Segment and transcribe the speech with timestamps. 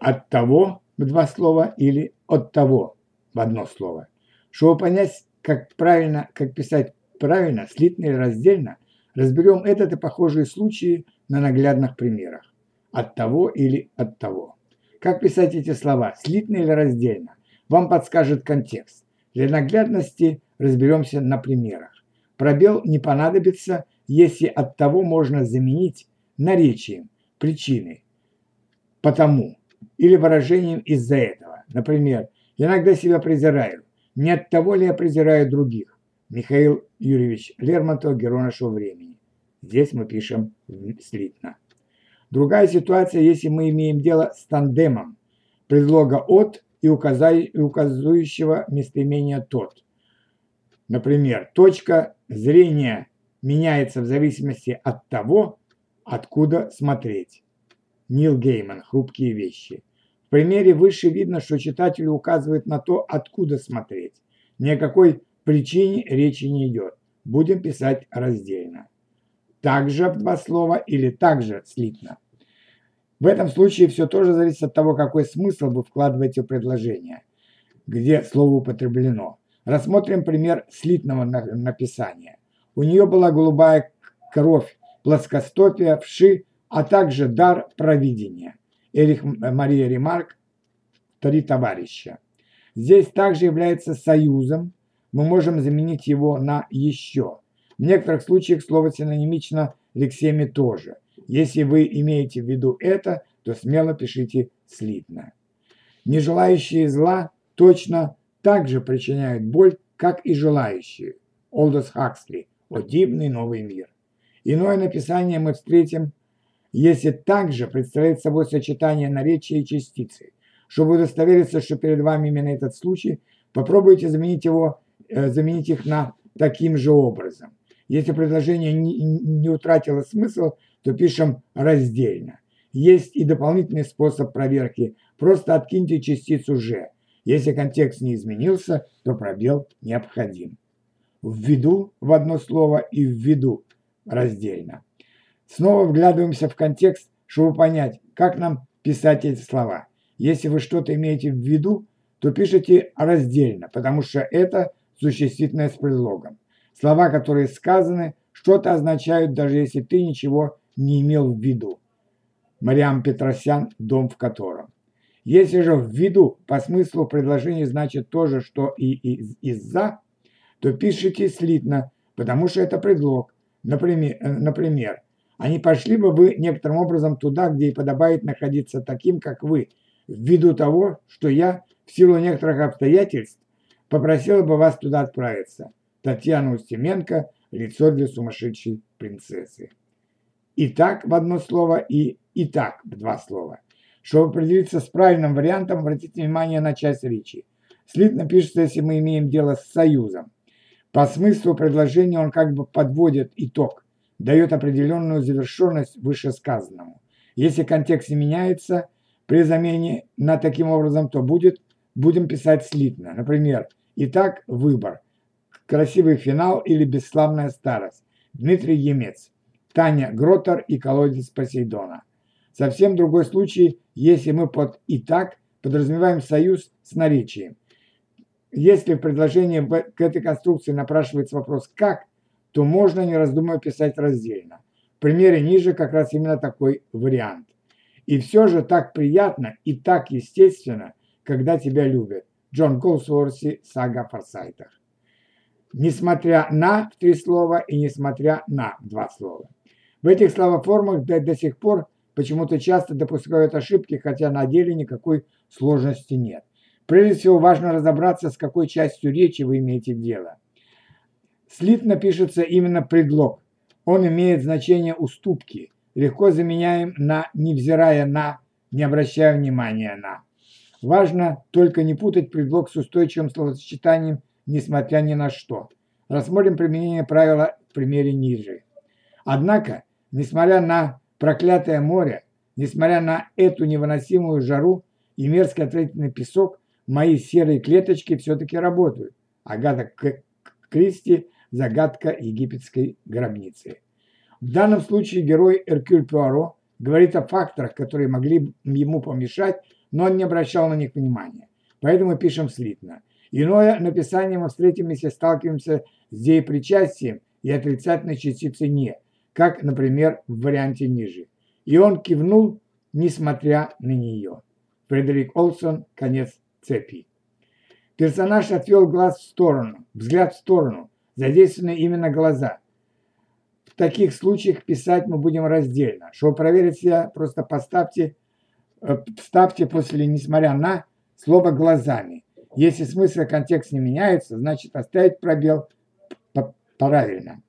[0.00, 2.96] от того в два слова или от того
[3.34, 4.08] в одно слово.
[4.50, 8.76] Чтобы понять, как правильно, как писать правильно, слитно или раздельно,
[9.14, 12.42] разберем этот и похожие случаи на наглядных примерах.
[12.92, 14.56] От того или от того.
[15.00, 17.34] Как писать эти слова, слитно или раздельно,
[17.68, 19.04] вам подскажет контекст.
[19.34, 21.92] Для наглядности разберемся на примерах.
[22.36, 26.08] Пробел не понадобится, если от того можно заменить
[26.38, 28.04] наречием, причиной,
[29.02, 29.57] потому
[29.96, 31.64] или выражением из-за этого.
[31.68, 33.84] Например, иногда себя презираю.
[34.14, 35.98] Не от того ли я презираю других?
[36.28, 39.16] Михаил Юрьевич Лермонтов, герой нашего времени.
[39.62, 40.54] Здесь мы пишем
[41.00, 41.56] слитно.
[42.30, 45.16] Другая ситуация, если мы имеем дело с тандемом
[45.66, 49.82] предлога «от» и указывающего местоимения «тот».
[50.88, 53.08] Например, точка зрения
[53.42, 55.58] меняется в зависимости от того,
[56.04, 57.42] откуда смотреть.
[58.08, 59.82] Нил Гейман «Хрупкие вещи».
[60.26, 64.14] В примере выше видно, что читателю указывает на то, откуда смотреть.
[64.58, 66.94] Ни о какой причине речи не идет.
[67.24, 68.88] Будем писать раздельно.
[69.62, 72.18] Также в два слова или также слитно.
[73.20, 77.22] В этом случае все тоже зависит от того, какой смысл вы вкладываете в предложение,
[77.86, 79.38] где слово употреблено.
[79.64, 82.38] Рассмотрим пример слитного написания.
[82.74, 83.92] У нее была голубая
[84.32, 88.56] кровь, плоскостопие, вши, а также дар провидения.
[88.92, 90.36] Эрих Мария Ремарк,
[91.20, 92.18] три товарища.
[92.74, 94.72] Здесь также является союзом,
[95.12, 97.40] мы можем заменить его на «еще».
[97.78, 100.96] В некоторых случаях слово синонимично лексеме тоже–
[101.28, 105.34] если вы имеете в виду это, то смело пишите слитно.
[106.06, 111.16] Нежелающие зла точно так же причиняют боль, как и желающие.
[111.50, 112.48] Олдос Хаксли.
[112.70, 113.88] О дивный новый мир.
[114.44, 116.12] Иное написание мы встретим,
[116.72, 120.32] если также представляет собой сочетание наречия и частицы.
[120.66, 123.20] Чтобы удостовериться, что перед вами именно этот случай,
[123.52, 127.56] попробуйте заменить, его, э, заменить их на таким же образом.
[127.88, 130.52] Если предложение не, не утратило смысл,
[130.82, 132.40] то пишем раздельно.
[132.72, 134.96] Есть и дополнительный способ проверки.
[135.16, 136.88] Просто откиньте частицу «же».
[137.24, 140.56] Если контекст не изменился, то пробел необходим.
[141.22, 143.64] Введу в одно слово и введу
[144.06, 144.84] раздельно.
[145.48, 149.88] Снова вглядываемся в контекст, чтобы понять, как нам писать эти слова.
[150.18, 151.86] Если вы что-то имеете в виду,
[152.18, 156.38] то пишите раздельно, потому что это существительное с предлогом.
[156.78, 161.80] Слова, которые сказаны, что-то означают, даже если ты ничего не имел в виду.
[162.60, 164.72] Мариам Петросян, дом в котором.
[165.24, 168.92] Если же в виду по смыслу предложения значит то же, что и
[169.42, 170.00] из-за,
[170.60, 173.34] то пишите слитно, потому что это предлог.
[173.62, 175.02] Например, э, например,
[175.38, 179.68] а не пошли бы вы некоторым образом туда, где и подобает находиться таким, как вы,
[180.06, 183.40] ввиду того, что я в силу некоторых обстоятельств
[183.88, 185.70] попросила бы вас туда отправиться.
[186.02, 189.70] Татьяна Устеменко «Лицо для сумасшедшей принцессы»
[190.58, 193.60] и так в одно слово, и и так в два слова.
[194.02, 197.46] Чтобы определиться с правильным вариантом, обратите внимание на часть речи.
[197.86, 200.32] Слитно пишется, если мы имеем дело с союзом.
[200.90, 203.84] По смыслу предложения он как бы подводит итог,
[204.18, 207.00] дает определенную завершенность вышесказанному.
[207.36, 208.88] Если контекст не меняется
[209.26, 211.60] при замене на таким образом, то будет,
[211.94, 213.14] будем писать слитно.
[213.14, 215.00] Например, итак, выбор.
[215.66, 218.02] Красивый финал или бесславная старость.
[218.32, 219.30] Дмитрий Емец.
[219.72, 222.02] Таня Гротер и колодец Посейдона.
[222.52, 227.56] Совсем другой случай, если мы под «и так» подразумеваем союз с наречием.
[228.50, 232.06] Если в предложении к этой конструкции напрашивается вопрос «как»,
[232.52, 234.60] то можно, не раздумывая, писать раздельно.
[234.96, 237.48] В примере ниже как раз именно такой вариант.
[238.06, 242.24] И все же так приятно и так естественно, когда тебя любят.
[242.54, 244.68] Джон Голсворси, сага о Форсайтах.
[245.74, 249.48] Несмотря на три слова и несмотря на два слова.
[250.02, 255.26] В этих словоформах до, до сих пор почему-то часто допускают ошибки, хотя на деле никакой
[255.48, 256.44] сложности нет.
[256.86, 260.38] Прежде всего важно разобраться, с какой частью речи вы имеете дело.
[261.50, 263.40] Слитно пишется именно предлог.
[263.84, 265.72] Он имеет значение уступки.
[265.94, 268.40] Легко заменяем на «невзирая на»,
[268.70, 270.22] «не обращая внимания на».
[270.82, 275.68] Важно только не путать предлог с устойчивым словосочетанием «несмотря ни на что».
[276.08, 278.62] Рассмотрим применение правила в примере ниже.
[279.24, 282.24] Однако Несмотря на проклятое море,
[282.56, 284.84] несмотря на эту невыносимую жару
[285.16, 289.12] и мерзкий отвратительный песок, мои серые клеточки все-таки работают.
[289.44, 289.90] Агата
[290.70, 293.78] Кристи «Загадка египетской гробницы».
[294.40, 300.16] В данном случае герой Эркюль Пуаро говорит о факторах, которые могли ему помешать но он
[300.16, 301.48] не обращал на них внимания.
[301.80, 303.02] Поэтому пишем слитно.
[303.30, 308.98] Иное написание мы встретим, если сталкиваемся с деепричастием и отрицательной частицей «не»,
[309.32, 311.26] как, например, в варианте ниже.
[311.64, 312.60] И он кивнул,
[312.92, 314.42] несмотря на нее.
[314.88, 317.06] Фредерик Олсон, конец цепи.
[317.96, 322.60] Персонаж отвел глаз в сторону, взгляд в сторону, задействованы именно глаза.
[323.64, 326.10] В таких случаях писать мы будем раздельно.
[326.12, 328.14] Чтобы проверить себя, просто поставьте,
[328.80, 330.84] э, вставьте после «несмотря на»
[331.16, 332.24] слово «глазами».
[332.54, 335.68] Если смысл и контекст не меняются, значит оставить пробел
[336.78, 337.42] правильно.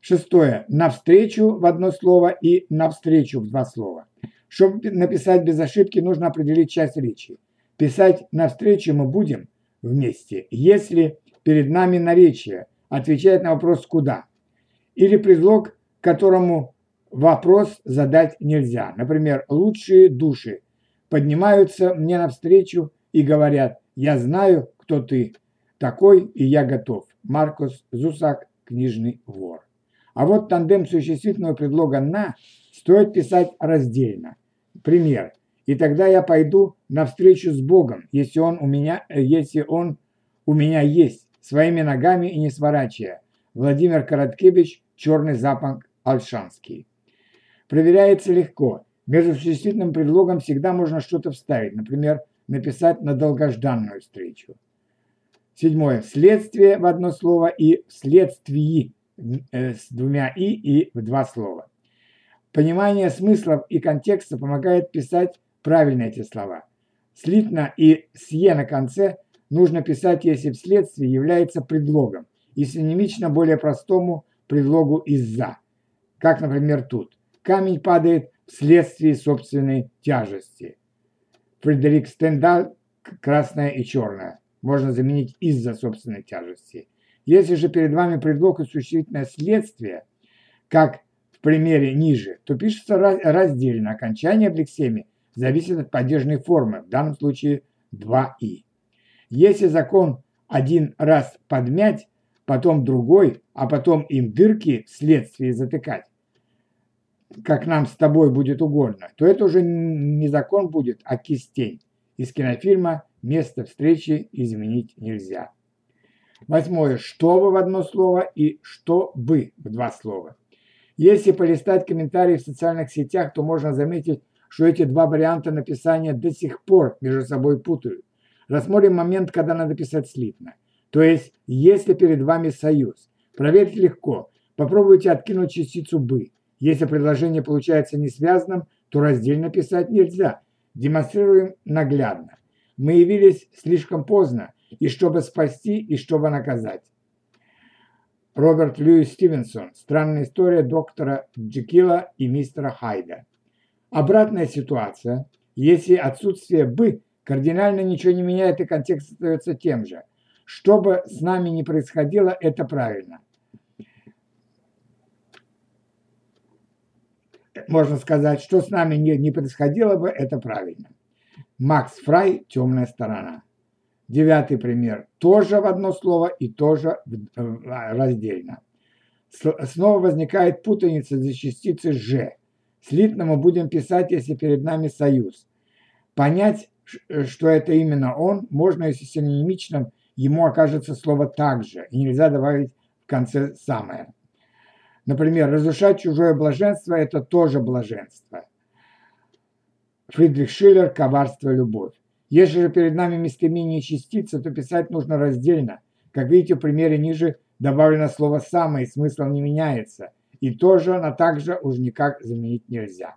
[0.00, 0.64] Шестое.
[0.66, 4.08] Навстречу в одно слово и навстречу в два слова.
[4.48, 7.38] Чтобы написать без ошибки, нужно определить часть речи.
[7.76, 9.48] Писать навстречу мы будем
[9.82, 14.26] вместе, если перед нами наречие отвечает на вопрос «куда?»
[14.94, 16.74] или предлог, которому
[17.10, 18.92] вопрос задать нельзя.
[18.98, 20.60] Например, лучшие души
[21.08, 25.34] поднимаются мне навстречу и говорят «Я знаю, кто ты
[25.78, 27.06] такой, и я готов».
[27.22, 29.66] Маркус Зусак, книжный вор.
[30.12, 32.34] А вот тандем существительного предлога «на»
[32.72, 34.36] стоит писать раздельно.
[34.84, 35.32] Пример.
[35.64, 39.96] И тогда я пойду навстречу с Богом, если он у меня, если он
[40.44, 43.20] у меня есть, своими ногами и не сворачивая.
[43.52, 46.86] Владимир Короткевич, Черный запах Альшанский.
[47.68, 48.86] Проверяется легко.
[49.06, 54.54] Между существительным предлогом всегда можно что-то вставить, например, написать на долгожданную встречу.
[55.54, 56.02] Седьмое.
[56.02, 58.92] Следствие в одно слово и вследствие
[59.50, 61.68] э, с двумя «и» и в два слова.
[62.52, 66.64] Понимание смыслов и контекста помогает писать правильно эти слова.
[67.14, 69.16] Слитно и «сье» на конце
[69.52, 75.58] нужно писать, если вследствие является предлогом, и синонимично более простому предлогу «из-за»,
[76.18, 77.16] как, например, тут.
[77.42, 80.78] Камень падает вследствие собственной тяжести.
[81.60, 82.72] Фредерик Стендаль
[83.20, 86.88] «красное и черное» можно заменить из-за собственной тяжести.
[87.24, 90.04] Если же перед вами предлог и существительное следствие,
[90.68, 91.00] как
[91.32, 93.92] в примере ниже, то пишется раздельно.
[93.92, 97.62] Окончание в лексеме зависит от падежной формы, в данном случае
[97.94, 98.64] 2и.
[99.34, 102.06] Если закон один раз подмять,
[102.44, 106.04] потом другой, а потом им дырки вследствие затыкать,
[107.42, 111.80] как нам с тобой будет угодно, то это уже не закон будет, а кистень.
[112.18, 115.52] Из кинофильма место встречи изменить нельзя.
[116.46, 116.98] Восьмое.
[116.98, 120.36] Что бы в одно слово и что бы в два слова.
[120.98, 124.20] Если полистать комментарии в социальных сетях, то можно заметить,
[124.50, 128.04] что эти два варианта написания до сих пор между собой путают.
[128.48, 130.54] Рассмотрим момент, когда надо писать слитно.
[130.90, 133.10] То есть, если перед вами союз.
[133.36, 134.30] Проверить легко.
[134.56, 136.32] Попробуйте откинуть частицу «бы».
[136.60, 140.42] Если предложение получается несвязанным, то раздельно писать нельзя.
[140.74, 142.38] Демонстрируем наглядно.
[142.76, 146.82] Мы явились слишком поздно, и чтобы спасти, и чтобы наказать.
[148.34, 149.74] Роберт Льюис Стивенсон.
[149.74, 153.24] Странная история доктора Джекила и мистера Хайда.
[153.90, 155.26] Обратная ситуация.
[155.54, 160.02] Если отсутствие «бы» кардинально ничего не меняет и контекст остается тем же.
[160.44, 163.20] Что бы с нами ни происходило, это правильно.
[167.68, 170.88] Можно сказать, что с нами не, не происходило бы, это правильно.
[171.58, 173.42] Макс Фрай «Темная сторона».
[174.08, 175.06] Девятый пример.
[175.18, 176.98] Тоже в одно слово и тоже
[177.36, 178.60] раздельно.
[179.30, 182.32] Снова возникает путаница за частицы «ж».
[182.80, 185.46] Слитно мы будем писать, если перед нами союз.
[186.14, 192.72] Понять, что это именно он, можно, если синонимичным ему окажется слово «также», и нельзя добавить
[193.04, 194.12] в конце «самое».
[195.04, 198.46] Например, разрушать чужое блаженство– это тоже блаженство.
[200.08, 201.94] Фридрих Шиллер «Коварство и любовь».
[202.30, 205.80] Если же перед нами местоимение частица, то писать нужно раздельно.
[206.12, 210.12] Как видите, в примере ниже добавлено слово «самое», и смысл не меняется.
[210.40, 213.16] И тоже на также уж никак заменить нельзя.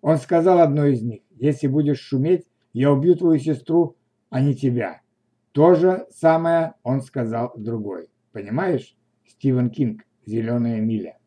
[0.00, 3.96] Он сказал одной из них, если будешь шуметь, я убью твою сестру,
[4.30, 5.00] а не тебя.
[5.52, 8.08] То же самое он сказал другой.
[8.32, 8.96] Понимаешь?
[9.26, 11.18] Стивен Кинг, «Зеленая миля».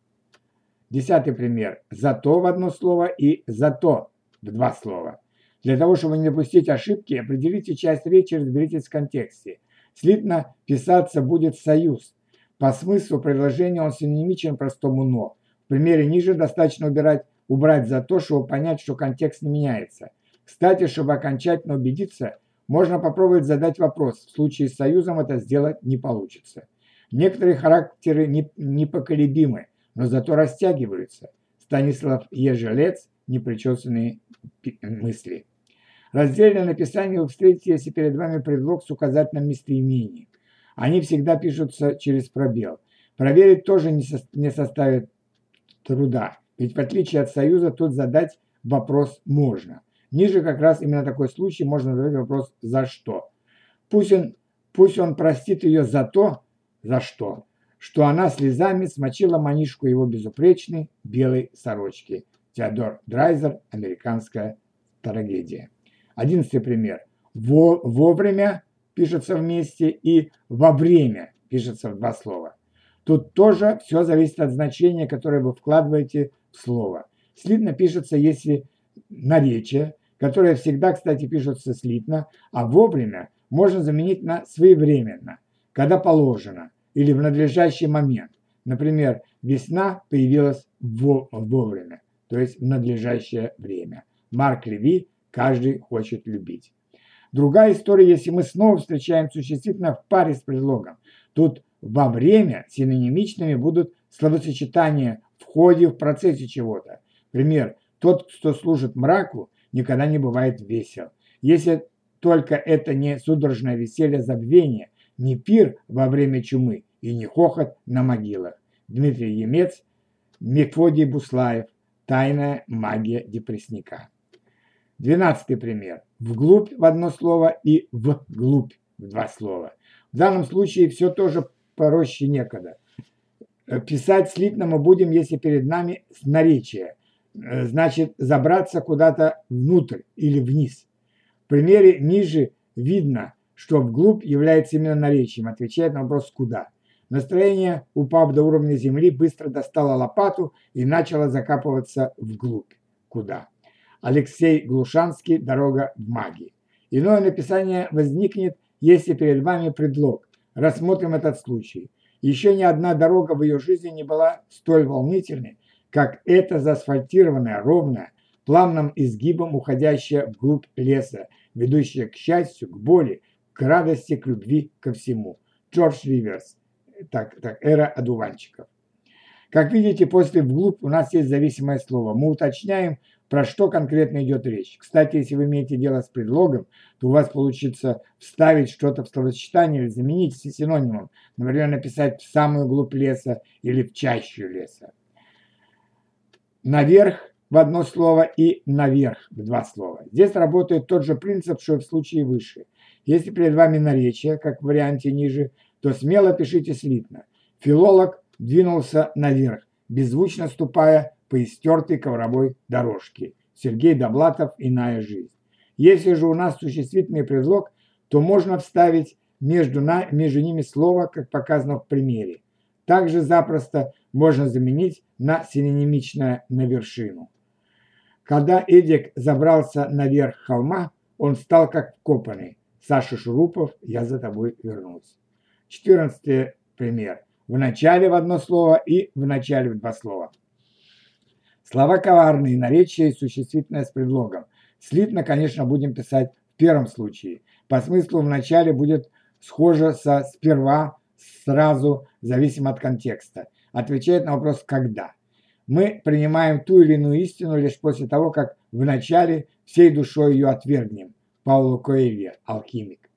[0.90, 1.82] Десятый пример.
[1.90, 4.10] «Зато» в одно слово и «зато»
[4.42, 5.20] в два слова.
[5.62, 9.60] Для того, чтобы не допустить ошибки, определите часть речи и разберитесь в контексте.
[9.94, 12.14] Слитно писаться будет «союз».
[12.58, 15.36] По смыслу предложения он синонимичен простому «но».
[15.64, 20.10] В примере ниже достаточно убирать, убрать за то, чтобы понять, что контекст не меняется.
[20.44, 24.26] Кстати, чтобы окончательно убедиться, можно попробовать задать вопрос.
[24.26, 26.66] В случае с союзом это сделать не получится.
[27.10, 31.30] Некоторые характеры непоколебимы, но зато растягиваются.
[31.58, 34.20] Станислав Ежелец «Непричесанные
[34.82, 35.46] мысли».
[36.12, 40.28] Раздельное написание вы встретите, если перед вами предлог с указательным местоимением.
[40.76, 42.80] Они всегда пишутся через пробел.
[43.16, 45.10] Проверить тоже не, со, не составит
[45.82, 49.82] труда, ведь в отличие от союза тут задать вопрос можно.
[50.12, 53.30] Ниже как раз именно такой случай можно задать вопрос «за что?».
[53.88, 54.36] Пусть он,
[54.72, 56.42] пусть он простит ее за то,
[56.82, 57.46] за что,
[57.78, 62.26] что она слезами смочила манишку его безупречной белой сорочки.
[62.52, 64.58] Теодор Драйзер «Американская
[65.00, 65.70] трагедия».
[66.14, 67.00] Одиннадцатый пример.
[67.32, 72.56] Во, вовремя пишется вместе и во время пишется в два слова.
[73.04, 77.06] Тут тоже все зависит от значения, которое вы вкладываете в слово.
[77.34, 78.64] Слитно пишется, если
[79.08, 85.40] наречие, которое всегда, кстати, пишется слитно, а вовремя можно заменить на своевременно,
[85.72, 88.30] когда положено, или в надлежащий момент.
[88.64, 94.04] Например, весна появилась вовремя, то есть в надлежащее время.
[94.30, 96.72] Марк Леви «Каждый хочет любить».
[97.32, 100.98] Другая история, если мы снова встречаем существительное в паре с предлогом.
[101.32, 107.00] Тут во время синонимичными будут словосочетания в ходе, в процессе чего-то.
[107.32, 107.74] Пример.
[107.98, 111.08] Тот, кто служит мраку, никогда не бывает весел.
[111.40, 111.86] Если
[112.20, 118.02] только это не судорожное веселье забвения, не пир во время чумы и не хохот на
[118.02, 118.54] могилах.
[118.88, 119.82] Дмитрий Емец,
[120.40, 121.66] Мефодий Буслаев,
[122.06, 124.08] Тайная магия депрессника.
[124.98, 126.02] Двенадцатый пример.
[126.18, 129.74] Вглубь в одно слово и вглубь в два слова.
[130.12, 132.76] В данном случае все тоже пороще некогда.
[133.86, 136.96] Писать слитно мы будем, если перед нами наречие.
[137.34, 140.86] Значит, забраться куда-то внутрь или вниз.
[141.44, 146.68] В примере ниже видно, что вглубь является именно наречием, отвечает на вопрос «куда?».
[147.08, 152.72] Настроение, упав до уровня земли, быстро достало лопату и начало закапываться вглубь.
[153.08, 153.48] Куда?
[154.00, 156.54] Алексей Глушанский «Дорога в магии».
[156.90, 160.28] Иное написание возникнет, если перед вами предлог.
[160.54, 161.90] Рассмотрим этот случай.
[162.22, 165.58] Еще ни одна дорога в ее жизни не была столь волнительной,
[165.92, 168.12] как эта заасфальтированная, ровная,
[168.44, 173.22] плавным изгибом уходящая вглубь леса, ведущая к счастью, к боли,
[173.52, 175.38] к радости, к любви, ко всему.
[175.70, 176.56] Джордж Риверс
[177.10, 178.66] так, так, эра одуванчиков.
[179.50, 182.14] Как видите, после «вглубь» у нас есть зависимое слово.
[182.14, 184.78] Мы уточняем, про что конкретно идет речь.
[184.78, 186.66] Кстати, если вы имеете дело с предлогом,
[186.98, 191.10] то у вас получится вставить что-то в словосочетание или заменить синонимом.
[191.36, 194.92] Например, написать в самую глубь леса или в чащу леса.
[196.62, 197.18] Наверх
[197.50, 200.04] в одно слово и наверх в два слова.
[200.10, 202.66] Здесь работает тот же принцип, что и в случае выше.
[203.04, 205.50] Если перед вами наречие, как в варианте ниже,
[205.80, 207.24] то смело пишите слитно.
[207.58, 213.34] Филолог двинулся наверх, беззвучно ступая по истертой ковровой дорожке.
[213.54, 215.30] Сергей Доблатов «Иная жизнь».
[215.76, 217.72] Если же у нас существительный предлог,
[218.08, 222.42] то можно вставить между, на, между ними слово, как показано в примере.
[222.84, 227.30] Также запросто можно заменить на синонимичное «на вершину».
[228.24, 232.56] Когда Эдик забрался наверх холма, он стал как вкопанный.
[232.80, 235.16] Саша Шурупов, я за тобой вернусь.
[235.68, 237.24] Четырнадцатый пример.
[237.46, 240.32] В начале в одно слово и в начале в два слова.
[241.62, 244.46] Слова коварные, наречие и существительное с предлогом.
[244.78, 247.42] Слитно, конечно, будем писать в первом случае.
[247.68, 249.10] По смыслу в начале будет
[249.40, 250.96] схоже со сперва,
[251.44, 253.46] сразу, зависимо от контекста.
[253.72, 255.14] Отвечает на вопрос «когда?».
[255.66, 260.48] Мы принимаем ту или иную истину лишь после того, как в начале всей душой ее
[260.48, 261.14] отвергнем.
[261.44, 263.08] Пауло Коэльо, алхимик.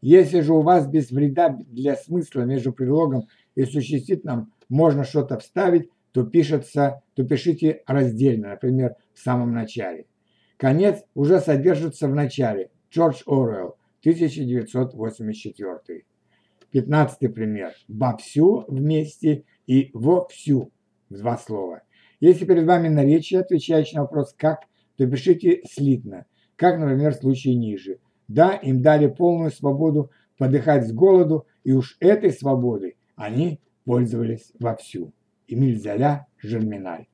[0.00, 5.90] Если же у вас без вреда для смысла между предлогом и существительным можно что-то вставить,
[6.12, 10.06] то, пишется, то пишите раздельно, например, в самом начале.
[10.56, 12.70] Конец уже содержится в начале.
[12.90, 16.04] Джордж Оруэлл, 1984.
[16.70, 17.72] Пятнадцатый пример.
[17.88, 20.70] Вовсю вместе и вовсю
[21.08, 21.82] в два слова.
[22.20, 24.60] Если перед вами наречие, отвечающее на вопрос «как»,
[24.96, 27.98] то пишите слитно, как, например, в случае ниже–
[28.30, 35.12] да, им дали полную свободу подыхать с голоду, и уж этой свободой они пользовались вовсю.
[35.48, 37.08] Эмиль Золя, Жерминаль.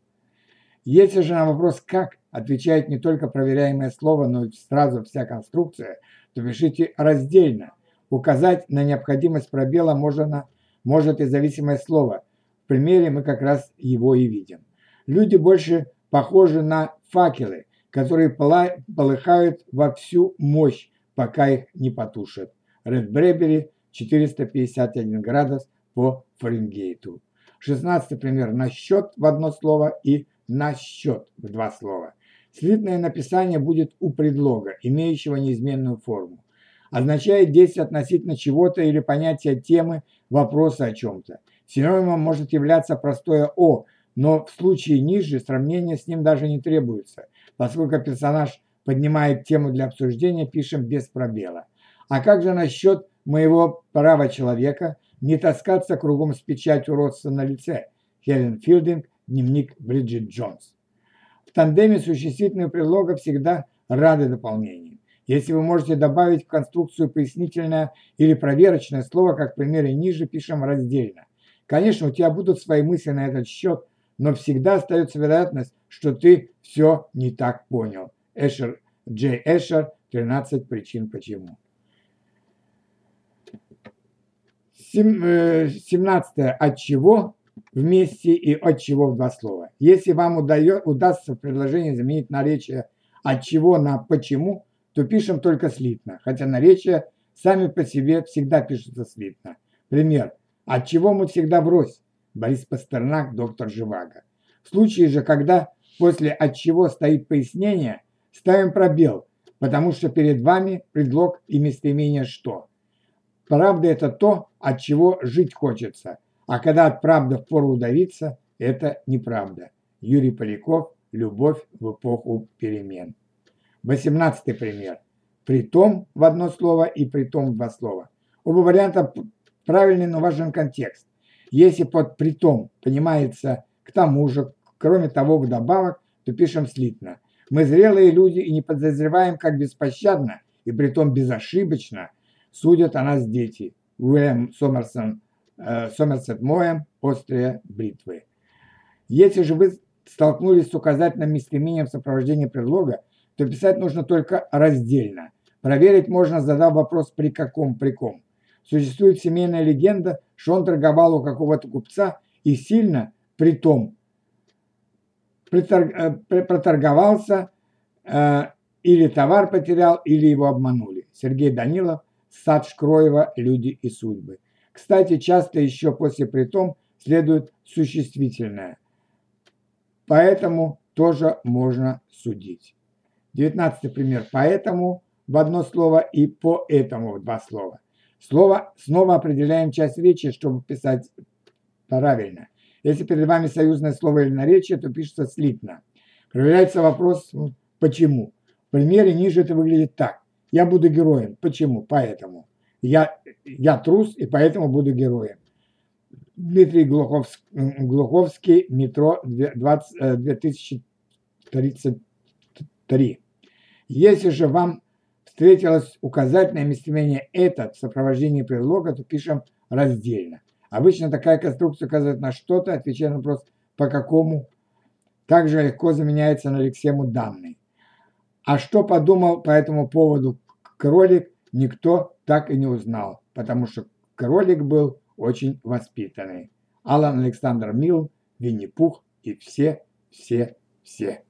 [0.85, 5.99] Если же на вопрос «как» отвечает не только проверяемое слово, но и сразу вся конструкция,
[6.35, 7.73] то пишите раздельно.
[8.11, 10.49] Указать на необходимость пробела можно,
[10.85, 12.23] может и зависимое слово.
[12.65, 14.65] В примере мы как раз его и видим.
[15.07, 22.53] Люди больше похожи на факелы, которые полыхают во всю мощь, пока их не потушат.
[22.85, 27.21] Ред Брэбери 451 градус по Фаренгейту.
[27.59, 32.15] 16 пример на счет в одно слово и на счет в два слова.
[32.53, 36.45] Слитное написание будет у предлога, имеющего неизменную форму.
[36.91, 41.41] Означает действие относительно чего-то или понятие темы, вопроса о чем-то.
[41.67, 47.27] Синонимом может являться простое «о», но в случае ниже сравнение с ним даже не требуется,
[47.57, 51.67] поскольку персонаж поднимает тему для обсуждения, пишем без пробела.
[52.09, 57.87] А как же насчет моего права человека не таскаться кругом с печатью родства на лице?
[58.25, 60.75] Хелен Филдинг, дневник Бриджит Джонс.
[61.45, 64.96] В тандеме существительные предлога всегда рады дополнениям.
[65.27, 70.63] Если вы можете добавить в конструкцию пояснительное или проверочное слово, как в примере ниже, пишем
[70.63, 71.27] раздельно.
[71.67, 73.85] Конечно, у тебя будут свои мысли на этот счет,
[74.19, 78.13] но всегда остается вероятность, что ты все не так понял.
[78.35, 81.59] Эшер, Джей Эшер, 13 причин почему.
[84.75, 86.39] 17.
[86.39, 87.35] Э, от чего
[87.73, 89.71] вместе и от чего в два слова.
[89.79, 92.89] Если вам удает, удастся в предложении заменить наречие
[93.23, 94.66] от чего на почему,
[94.97, 99.59] то пишем только слитно, хотя наречия сами по себе всегда пишутся слитно.
[99.91, 100.33] Пример.
[100.65, 102.01] От чего мы всегда врозь?
[102.33, 104.23] Борис Пастернак, доктор Живаго.
[104.63, 109.27] В случае же, когда после от чего стоит пояснение, ставим пробел,
[109.59, 112.69] потому что перед вами предлог и местоимение «что».
[113.49, 119.73] Правда– это то, от чего жить хочется, а когда от правды впору удавиться– это неправда.
[120.01, 123.15] Юрий Поляков «Любовь в эпоху перемен».
[123.87, 124.99] Восемнадцатый пример.
[125.45, 128.11] Притом в одно слово и притом в два слова.
[128.43, 129.15] Оба варианта
[129.65, 131.07] правильный, но важен контекст.
[131.53, 137.21] Если под притом понимается к тому же, кроме того, вдобавок, то пишем слитно.
[137.49, 142.11] Мы зрелые люди и не подозреваем, как беспощадно и притом безошибочно
[142.51, 143.77] судят о нас дети.
[143.99, 145.21] Уэм Сомерсон,
[145.59, 148.25] э, Сомерсет Моем, «Острые бритвы».
[149.07, 153.03] Если же вы столкнулись с указательным местоимением сопровождения предлога,
[153.37, 155.31] то писать нужно только раздельно.
[155.61, 158.23] Проверить можно, задав вопрос «при каком при ком?».
[158.63, 163.97] Существует семейная легенда, что он торговал у какого-то купца и сильно, при том,
[165.53, 166.11] э,
[166.43, 167.51] проторговался,
[168.05, 168.43] э,
[168.83, 171.09] или товар потерял, или его обманули.
[171.13, 174.39] Сергей Данилов, Сад Шкроева «Люди и судьбы».
[174.73, 178.79] Кстати, часто еще после притом следует существительное.
[180.07, 182.76] Поэтому тоже можно судить.
[183.37, 184.27] Девятнадцатый пример.
[184.33, 187.81] Поэтому в одно слово и по этому в два слова.
[188.19, 191.13] Слово снова определяем часть речи, чтобы писать
[191.87, 192.49] правильно.
[192.83, 195.83] Если перед вами союзное слово или наречие, то пишется слитно.
[196.33, 197.31] Проверяется вопрос
[197.79, 198.33] «почему?».
[198.69, 200.23] В примере ниже это выглядит так.
[200.51, 201.37] Я буду героем.
[201.39, 201.83] Почему?
[201.83, 202.49] Поэтому.
[202.81, 205.37] Я, я трус, и поэтому буду героем.
[206.37, 213.21] Дмитрий Глуховский, Глуховский метро 20, 2033.
[213.89, 214.83] Если же вам
[215.25, 220.43] встретилось указательное местоимение «этот» в сопровождении предлога, то пишем раздельно.
[220.71, 223.45] Обычно такая конструкция указывает на что-то, отвечая на вопрос
[223.77, 224.49] «по какому?».
[225.27, 227.59] Также легко заменяется на лексему данный.
[228.45, 230.39] А что подумал по этому поводу
[230.77, 236.51] кролик, никто так и не узнал, потому что кролик был очень воспитанный.
[236.85, 241.26] Алан Александр Милл, Винни-Пух и все, все, все.